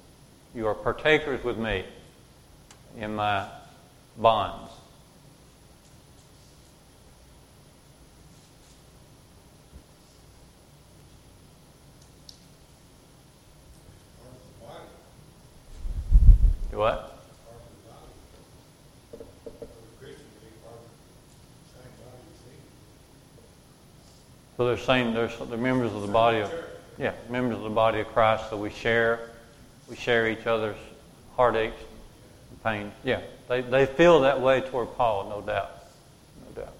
[0.55, 1.85] You are partakers with me
[2.97, 3.47] in my
[4.17, 4.71] bonds.
[16.79, 17.15] What?
[24.57, 26.53] So they're saying they're, they're members of the body of,
[26.99, 28.51] yeah, members of the body of Christ.
[28.51, 29.31] So we share,
[29.89, 30.77] we share each other's
[31.37, 31.79] heartaches,
[32.51, 32.93] and pain.
[33.05, 35.71] Yeah, they they feel that way toward Paul, no doubt,
[36.45, 36.75] no doubt.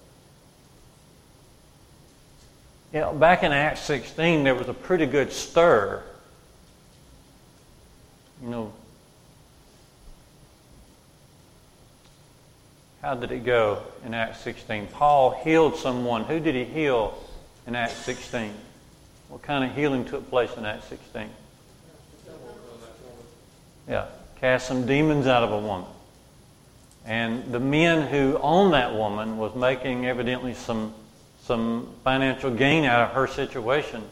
[2.93, 6.03] Yeah, back in Acts 16, there was a pretty good stir.
[8.43, 8.73] You know,
[13.01, 14.87] How did it go in Acts 16?
[14.87, 16.25] Paul healed someone.
[16.25, 17.17] Who did he heal
[17.65, 18.53] in Acts 16?
[19.29, 21.29] What kind of healing took place in Acts 16?
[23.87, 24.05] Yeah,
[24.39, 25.87] cast some demons out of a woman.
[27.05, 30.93] And the men who owned that woman was making evidently some
[31.49, 34.03] some financial gain out of her situation.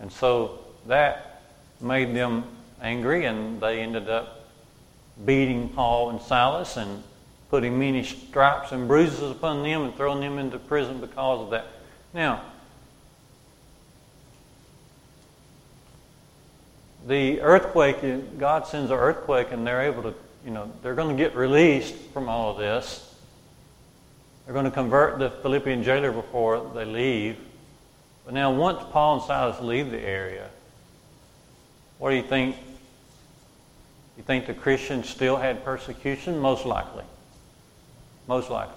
[0.00, 1.40] And so that
[1.80, 2.44] made them
[2.82, 4.44] angry and they ended up
[5.24, 7.02] beating Paul and Silas and
[7.54, 11.64] putting many stripes and bruises upon them and throwing them into prison because of that.
[12.12, 12.42] Now,
[17.06, 20.14] the earthquake, God sends an earthquake and they're able to,
[20.44, 23.14] you know, they're going to get released from all of this.
[24.44, 27.36] They're going to convert the Philippian jailer before they leave.
[28.24, 30.50] But now, once Paul and Silas leave the area,
[32.00, 32.56] what do you think?
[34.16, 36.40] You think the Christians still had persecution?
[36.40, 37.04] Most likely.
[38.26, 38.74] Most likely.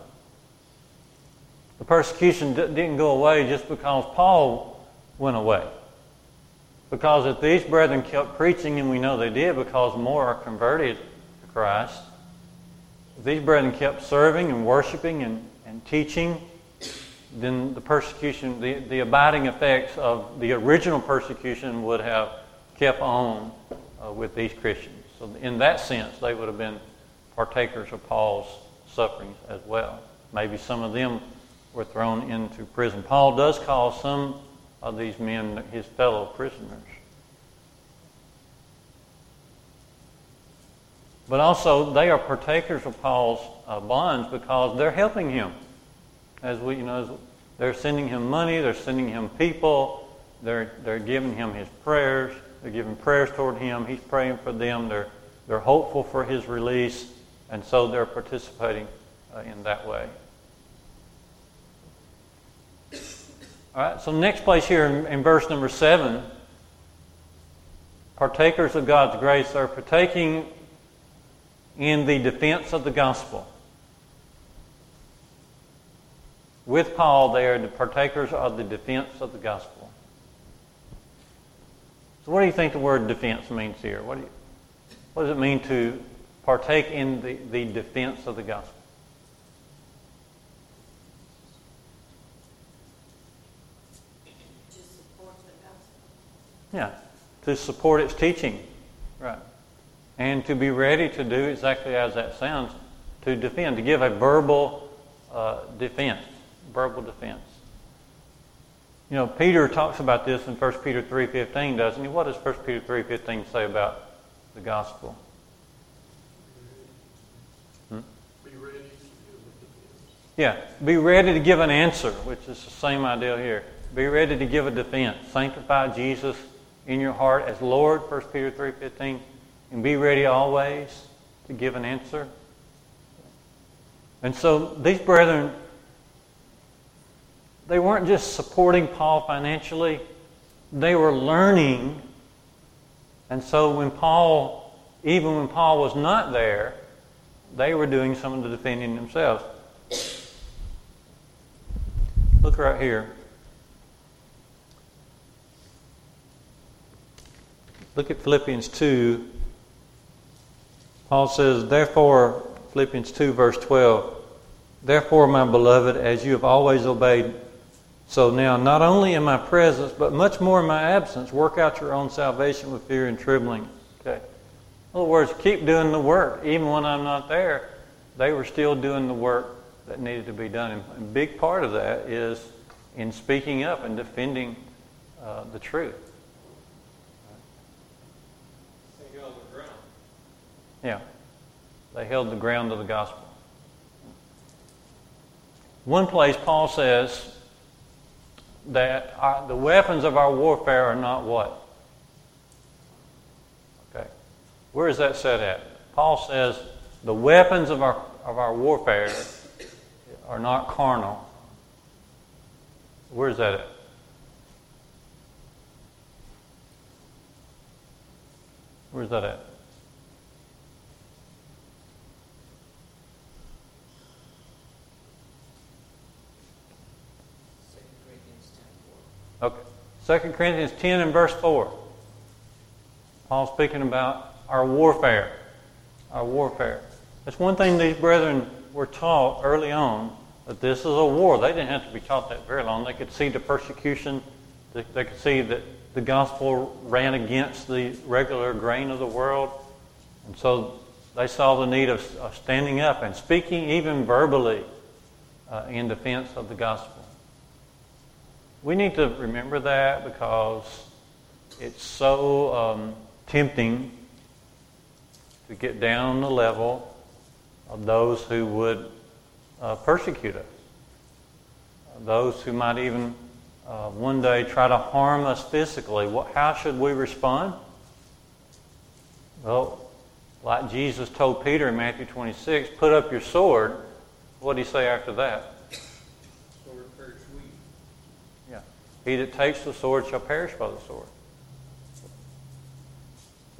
[1.79, 4.85] The persecution didn't go away just because Paul
[5.17, 5.65] went away.
[6.89, 10.97] Because if these brethren kept preaching, and we know they did because more are converted
[10.97, 12.01] to Christ,
[13.17, 16.41] if these brethren kept serving and worshiping and, and teaching,
[17.35, 22.31] then the persecution, the, the abiding effects of the original persecution would have
[22.77, 23.51] kept on
[24.01, 25.03] uh, with these Christians.
[25.19, 26.79] So, in that sense, they would have been
[27.35, 28.47] partakers of Paul's
[28.97, 30.01] sufferings as well.
[30.33, 31.21] Maybe some of them
[31.71, 33.03] were thrown into prison.
[33.03, 34.33] Paul does call some
[34.81, 36.81] of these men his fellow prisoners.
[41.29, 45.51] But also, they are partakers of Paul's uh, bonds because they're helping him.
[46.41, 47.19] As we, you know,
[47.59, 50.09] they're sending him money, they're sending him people,
[50.41, 54.89] they're, they're giving him his prayers, they're giving prayers toward him, he's praying for them,
[54.89, 55.09] they're,
[55.47, 57.11] they're hopeful for his release,
[57.49, 58.87] and so they're participating
[59.35, 60.07] uh, in that way.
[63.75, 66.23] All right, so next place here in, in verse number seven,
[68.15, 70.45] partakers of God's grace are partaking
[71.77, 73.47] in the defense of the gospel.
[76.65, 79.89] With Paul, they are the partakers of the defense of the gospel.
[82.25, 84.01] So, what do you think the word defense means here?
[84.01, 84.29] What, do you,
[85.13, 86.03] what does it mean to
[86.47, 88.73] partake in the, the defense of the gospel?
[96.71, 96.91] Yeah,
[97.43, 98.65] to support its teaching.
[99.19, 99.39] Right.
[100.17, 102.71] And to be ready to do exactly as that sounds,
[103.23, 104.89] to defend, to give a verbal
[105.31, 106.21] uh, defense.
[106.73, 107.41] Verbal defense.
[109.09, 112.07] You know, Peter talks about this in 1 Peter 3.15, doesn't he?
[112.07, 114.03] What does 1 Peter 3.15 say about
[114.53, 115.15] the gospel?
[117.89, 117.99] Hmm?
[118.43, 118.79] Be ready
[120.37, 123.63] Yeah, be ready to give an answer, which is the same idea here.
[123.95, 125.17] Be ready to give a defense.
[125.31, 126.37] Sanctify Jesus
[126.85, 129.19] in your heart as Lord, 1 Peter 3.15,
[129.71, 131.07] and be ready always
[131.47, 132.27] to give an answer.
[134.21, 135.51] And so these brethren,
[137.67, 139.99] they weren't just supporting Paul financially,
[140.71, 141.99] they were learning.
[143.31, 146.75] And so when Paul, even when Paul was not there,
[147.55, 149.43] they were doing some of the defending themselves.
[152.47, 153.09] Look right here.
[157.97, 159.29] Look at Philippians 2.
[161.09, 164.15] Paul says, Therefore, Philippians 2, verse 12,
[164.81, 167.35] Therefore, my beloved, as you have always obeyed,
[168.07, 171.81] so now, not only in my presence, but much more in my absence, work out
[171.81, 173.67] your own salvation with fear and trembling.
[173.99, 174.21] Okay.
[174.23, 176.45] In other words, keep doing the work.
[176.45, 177.71] Even when I'm not there,
[178.15, 179.56] they were still doing the work
[179.87, 180.71] that needed to be done.
[180.71, 182.45] And a big part of that is
[182.95, 184.55] in speaking up and defending
[185.23, 185.95] uh, the truth.
[190.83, 190.99] Yeah.
[191.95, 193.23] They held the ground of the gospel.
[195.85, 197.35] One place, Paul says
[198.67, 201.61] that our, the weapons of our warfare are not what?
[203.95, 204.07] Okay.
[204.73, 205.93] Where is that said at?
[205.93, 206.59] Paul says
[207.03, 209.09] the weapons of our, of our warfare
[210.27, 211.27] are not carnal.
[213.11, 213.67] Where is that at?
[218.91, 219.39] Where's that at?
[229.41, 229.55] Okay.
[230.07, 231.71] 2 Corinthians 10 and verse 4.
[233.29, 235.37] Paul's speaking about our warfare.
[236.11, 236.81] Our warfare.
[237.23, 241.37] That's one thing these brethren were taught early on that this is a war.
[241.37, 242.85] They didn't have to be taught that very long.
[242.85, 244.23] They could see the persecution,
[244.73, 245.61] they, could see that
[245.93, 249.51] the gospel ran against the regular grain of the world.
[250.25, 250.79] And so
[251.15, 254.63] they saw the need of, of standing up and speaking even verbally
[255.49, 257.05] uh, in defense of the gospel.
[258.63, 260.65] We need to remember that because
[261.59, 262.95] it's so um,
[263.27, 263.91] tempting
[265.47, 266.93] to get down the level
[267.69, 268.91] of those who would
[269.61, 270.45] uh, persecute us,
[272.05, 273.15] those who might even
[273.67, 276.07] uh, one day try to harm us physically.
[276.07, 277.53] What, how should we respond?
[279.43, 279.85] Well,
[280.43, 283.75] like Jesus told Peter in Matthew 26, put up your sword.
[284.39, 285.53] What did he say after that?
[286.65, 287.41] Sword perish we.
[288.51, 288.61] Yeah.
[289.03, 291.07] He that takes the sword shall perish by the sword.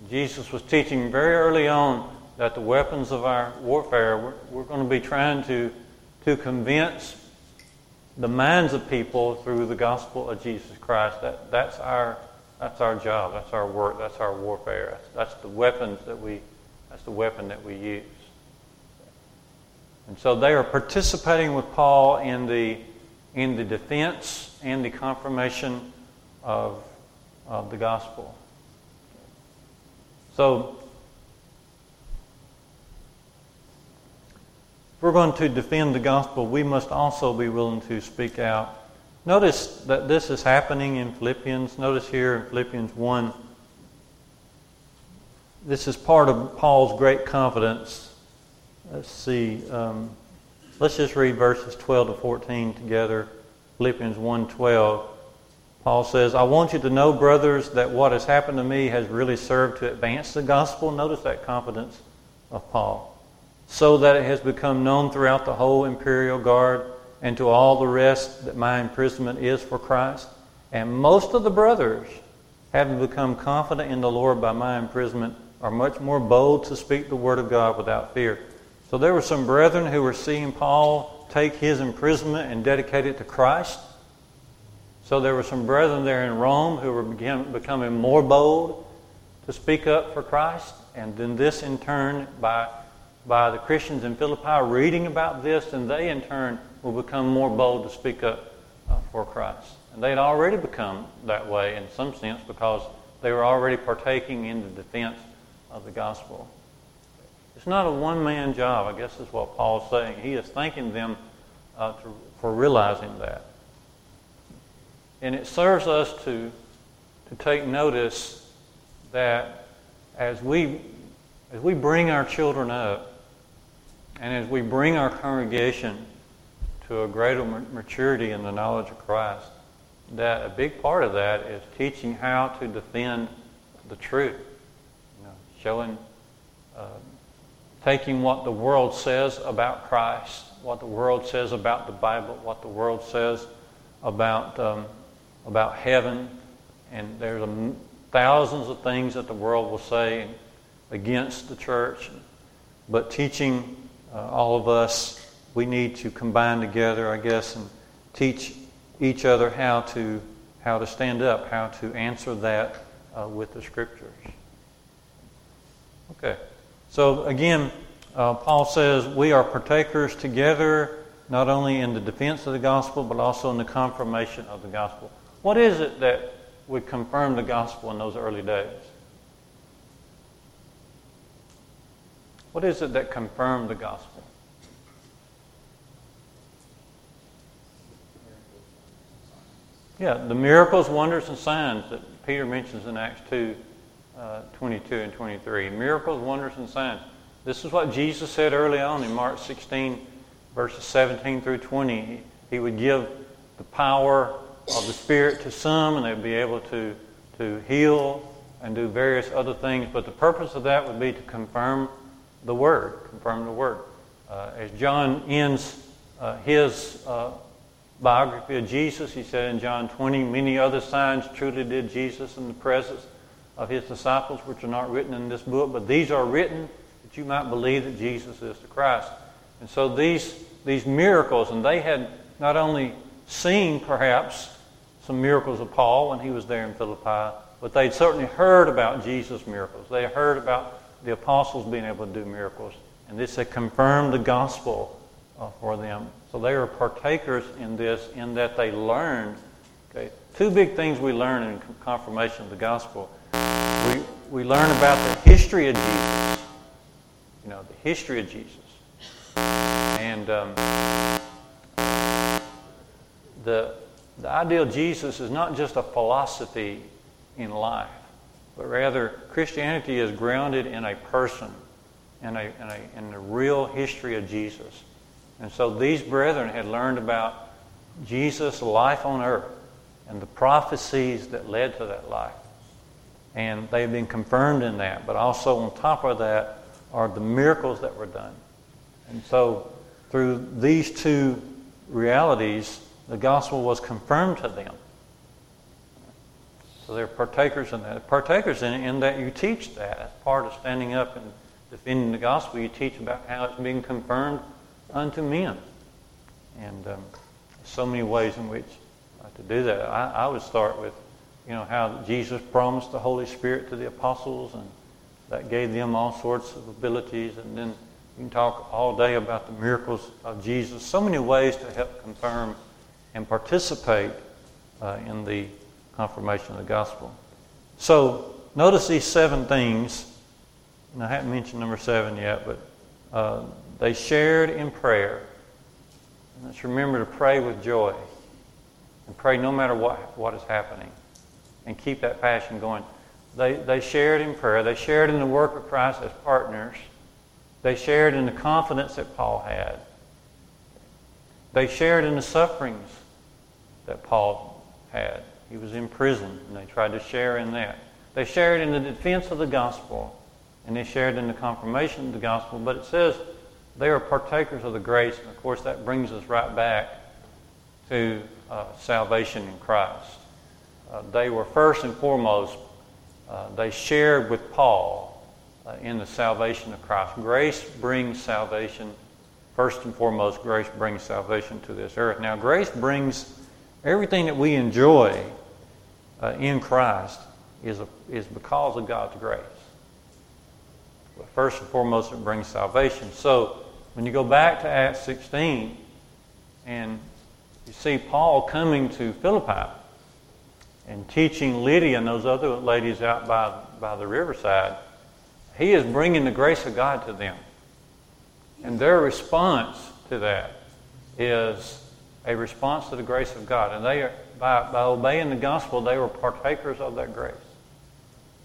[0.10, 4.84] Jesus was teaching very early on that the weapons of our warfare, we're, we're going
[4.84, 5.72] to be trying to,
[6.26, 7.16] to convince
[8.18, 11.22] the minds of people through the gospel of Jesus Christ.
[11.22, 12.18] That, that's our
[12.60, 13.34] That's our job.
[13.34, 14.00] That's our work.
[14.00, 14.90] That's our warfare.
[14.92, 16.42] That's, that's the weapons that we.
[16.90, 18.04] That's the weapon that we use.
[20.08, 22.80] And so they are participating with Paul in the
[23.36, 25.94] in the defense and the confirmation
[26.44, 26.82] of,
[27.48, 28.34] of the gospel.
[30.36, 30.77] So
[34.98, 38.78] if we're going to defend the gospel, we must also be willing to speak out
[39.28, 41.78] Notice that this is happening in Philippians.
[41.78, 43.34] Notice here in Philippians 1.
[45.66, 48.16] This is part of Paul's great confidence.
[48.89, 49.70] Let's see.
[49.70, 50.12] Um,
[50.80, 53.28] let's just read verses 12 to 14 together.
[53.78, 55.04] Philippians 1:12.
[55.84, 59.10] Paul says, "I want you to know, brothers, that what has happened to me has
[59.10, 61.98] really served to advance the gospel." Notice that confidence
[62.50, 63.16] of Paul.
[63.68, 66.86] So that it has become known throughout the whole imperial guard
[67.22, 70.28] and to all the rest that my imprisonment is for Christ.
[70.72, 72.07] And most of the brothers,
[72.74, 77.09] having become confident in the Lord by my imprisonment, are much more bold to speak
[77.09, 78.39] the word of God without fear.
[78.89, 83.18] So there were some brethren who were seeing Paul take his imprisonment and dedicate it
[83.18, 83.80] to Christ.
[85.03, 88.86] So there were some brethren there in Rome who were becoming more bold
[89.45, 90.74] to speak up for Christ.
[90.95, 92.68] And then this, in turn, by,
[93.28, 97.50] by the Christians in Philippi reading about this, and they, in turn, will become more
[97.50, 98.54] bold to speak up
[98.90, 99.74] uh, for Christ.
[99.94, 102.82] And they had already become that way in some sense because
[103.22, 105.18] they were already partaking in the defense
[105.70, 106.50] of the gospel.
[107.58, 110.22] It's not a one man job, I guess is what Paul's saying.
[110.22, 111.18] He is thanking them
[111.78, 113.46] uh, to, for realizing that.
[115.22, 116.52] And it serves us to,
[117.30, 118.50] to take notice
[119.12, 119.68] that
[120.18, 120.80] as we,
[121.52, 123.16] as we bring our children up
[124.20, 126.05] and as we bring our congregation
[126.88, 129.45] to a greater maturity in the knowledge of Christ,
[130.13, 133.28] that a big part of that is teaching how to defend
[133.89, 134.36] the truth.
[135.20, 135.97] You know, showing,
[136.78, 136.88] uh,
[137.84, 142.61] taking what the world says about Christ, what the world says about the Bible, what
[142.61, 143.45] the world says
[144.03, 144.86] about um,
[145.45, 146.30] about heaven,
[146.91, 147.72] and there's a,
[148.11, 150.28] thousands of things that the world will say
[150.91, 152.11] against the church,
[152.89, 153.77] but teaching
[154.14, 157.68] uh, all of us we need to combine together, I guess, and
[158.14, 158.53] teach
[158.99, 160.22] each other how to
[160.62, 162.76] how to stand up, how to answer that
[163.16, 164.14] uh, with the scriptures.
[166.12, 166.36] Okay,
[166.89, 167.72] so again,
[168.16, 173.03] uh, Paul says we are partakers together, not only in the defense of the gospel,
[173.03, 175.12] but also in the confirmation of the gospel.
[175.41, 176.34] What is it that
[176.68, 178.68] would confirm the gospel in those early days?
[182.58, 184.24] What is it that confirmed the gospel?
[189.99, 193.55] Yeah, the miracles, wonders, and signs that Peter mentions in Acts 2
[194.18, 195.70] uh, 22 and 23.
[195.70, 196.99] Miracles, wonders, and signs.
[197.45, 200.03] This is what Jesus said early on in Mark 16,
[200.55, 202.24] verses 17 through 20.
[202.49, 203.08] He, would give
[203.60, 204.34] the power
[204.76, 206.95] of the Spirit to some, and they'd be able to,
[207.38, 209.88] to heal and do various other things.
[209.93, 211.89] But the purpose of that would be to confirm
[212.48, 213.80] the Word, confirm the Word.
[214.30, 215.78] Uh, as John ends
[216.20, 217.32] uh, his uh,
[218.02, 222.48] biography of Jesus, he said in John 20, many other signs truly did Jesus in
[222.48, 223.06] the presence
[223.58, 226.70] of his disciples, which are not written in this book, but these are written
[227.04, 229.12] that you might believe that Jesus is the Christ.
[229.60, 230.34] And so these,
[230.66, 232.08] these miracles, and they had
[232.39, 232.93] not only
[233.28, 234.50] seen perhaps
[235.04, 239.04] some miracles of Paul when he was there in Philippi, but they'd certainly heard about
[239.04, 239.88] Jesus' miracles.
[239.89, 242.74] They heard about the apostles being able to do miracles.
[243.08, 244.99] And this had confirmed the gospel
[245.39, 246.10] uh, for them.
[246.34, 249.38] So they were partakers in this in that they learned.
[249.89, 253.10] Okay, two big things we learn in confirmation of the gospel.
[253.32, 256.45] We, we learn about the history of Jesus.
[257.45, 258.58] You know, the history of Jesus.
[259.38, 260.55] And um,
[263.45, 263.76] the,
[264.18, 266.82] the ideal Jesus is not just a philosophy
[267.38, 267.88] in life,
[268.58, 271.53] but rather Christianity is grounded in a person,
[272.24, 274.84] in, a, in, a, in the real history of Jesus.
[275.39, 277.49] And so these brethren had learned about
[278.05, 279.45] Jesus' life on earth
[280.10, 282.34] and the prophecies that led to that life.
[283.36, 285.05] And they've been confirmed in that.
[285.05, 288.34] But also on top of that are the miracles that were done.
[289.10, 289.72] And so
[290.10, 291.39] through these two
[291.89, 294.74] realities, the gospel was confirmed to them.
[296.88, 298.08] So they're partakers in that.
[298.08, 300.00] Partakers in in that you teach that.
[300.00, 301.34] As part of standing up and
[301.70, 304.40] defending the gospel, you teach about how it's being confirmed
[304.94, 305.58] unto men.
[306.62, 307.04] And um,
[307.66, 308.66] so many ways in which
[309.22, 309.82] uh, to do that.
[309.82, 310.94] I, I, would start with
[311.46, 314.68] you know, how Jesus promised the Holy Spirit to the apostles and
[315.30, 317.38] that gave them all sorts of abilities.
[317.38, 317.76] And then you
[318.18, 320.84] can talk all day about the miracles of Jesus.
[320.84, 322.56] So many ways to help confirm
[323.14, 324.12] and participate
[324.82, 325.48] uh, in the
[325.98, 327.14] confirmation of the gospel.
[327.80, 330.10] So notice these seven things.
[330.93, 332.60] And I haven't mentioned number seven yet, but
[333.12, 333.43] uh,
[333.80, 335.24] they shared in prayer.
[336.36, 337.93] And let's remember to pray with joy
[339.08, 340.91] and pray no matter what, what is happening
[341.66, 342.84] and keep that passion going.
[343.36, 344.64] They, they shared in prayer.
[344.64, 346.76] They shared in the work of Christ as partners.
[347.64, 349.80] They shared in the confidence that Paul had.
[351.54, 352.89] They shared in the sufferings
[353.88, 355.24] that Paul had.
[355.50, 357.80] He was in prison, and they tried to share in that.
[358.14, 360.20] They shared in the defense of the gospel,
[360.66, 362.60] and they shared in the confirmation of the gospel.
[362.60, 363.16] But it says
[363.78, 366.89] they are partakers of the grace, and of course that brings us right back
[367.89, 370.18] to uh, salvation in Christ.
[370.91, 372.58] Uh, they were first and foremost,
[373.30, 375.26] uh, they shared with Paul
[375.66, 377.16] uh, in the salvation of Christ.
[377.16, 378.93] Grace brings salvation.
[379.56, 382.20] First and foremost, grace brings salvation to this earth.
[382.20, 383.39] Now, grace brings
[383.84, 385.24] everything that we enjoy
[386.22, 387.20] uh, in Christ
[387.63, 389.41] is, a, is because of God's grace.
[391.18, 393.11] But first and foremost, it brings salvation.
[393.11, 393.63] So,
[393.93, 395.76] when you go back to Acts 16
[396.68, 396.99] and
[397.65, 399.72] you see Paul coming to Philippi
[400.88, 404.78] and teaching Lydia and those other ladies out by, by the riverside,
[405.57, 407.36] he is bringing the grace of God to them.
[408.63, 409.78] And their response
[410.09, 410.51] to that
[411.18, 411.84] is
[412.26, 413.76] a response to the grace of God.
[413.76, 417.34] And they are, by, by obeying the gospel, they were partakers of that grace.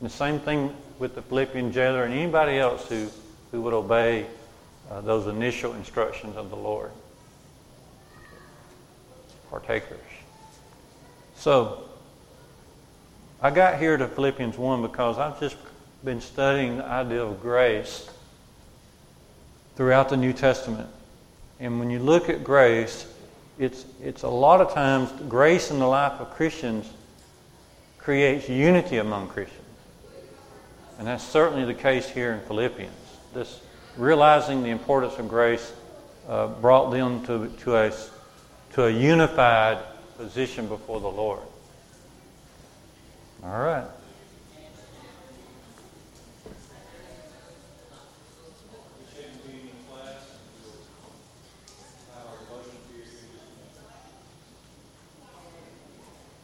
[0.01, 3.09] And the same thing with the Philippian jailer and anybody else who,
[3.51, 4.27] who would obey
[4.91, 6.91] uh, those initial instructions of the Lord.
[9.51, 9.99] Partakers.
[11.37, 11.85] So,
[13.41, 15.57] I got here to Philippians 1 because I've just
[16.05, 18.09] been studying the idea of grace
[19.77, 20.89] throughout the New Testament.
[21.59, 23.07] And when you look at grace,
[23.59, 26.91] it's, it's a lot of times grace in the life of Christians
[27.99, 29.59] creates unity among Christians.
[30.99, 32.93] And that's certainly the case here in Philippians.
[33.35, 33.61] This
[33.97, 35.73] realizing the importance of grace
[36.29, 37.93] uh, brought them to, to, a,
[38.75, 39.79] to a unified
[40.17, 41.41] position before the Lord.
[43.45, 43.87] All right.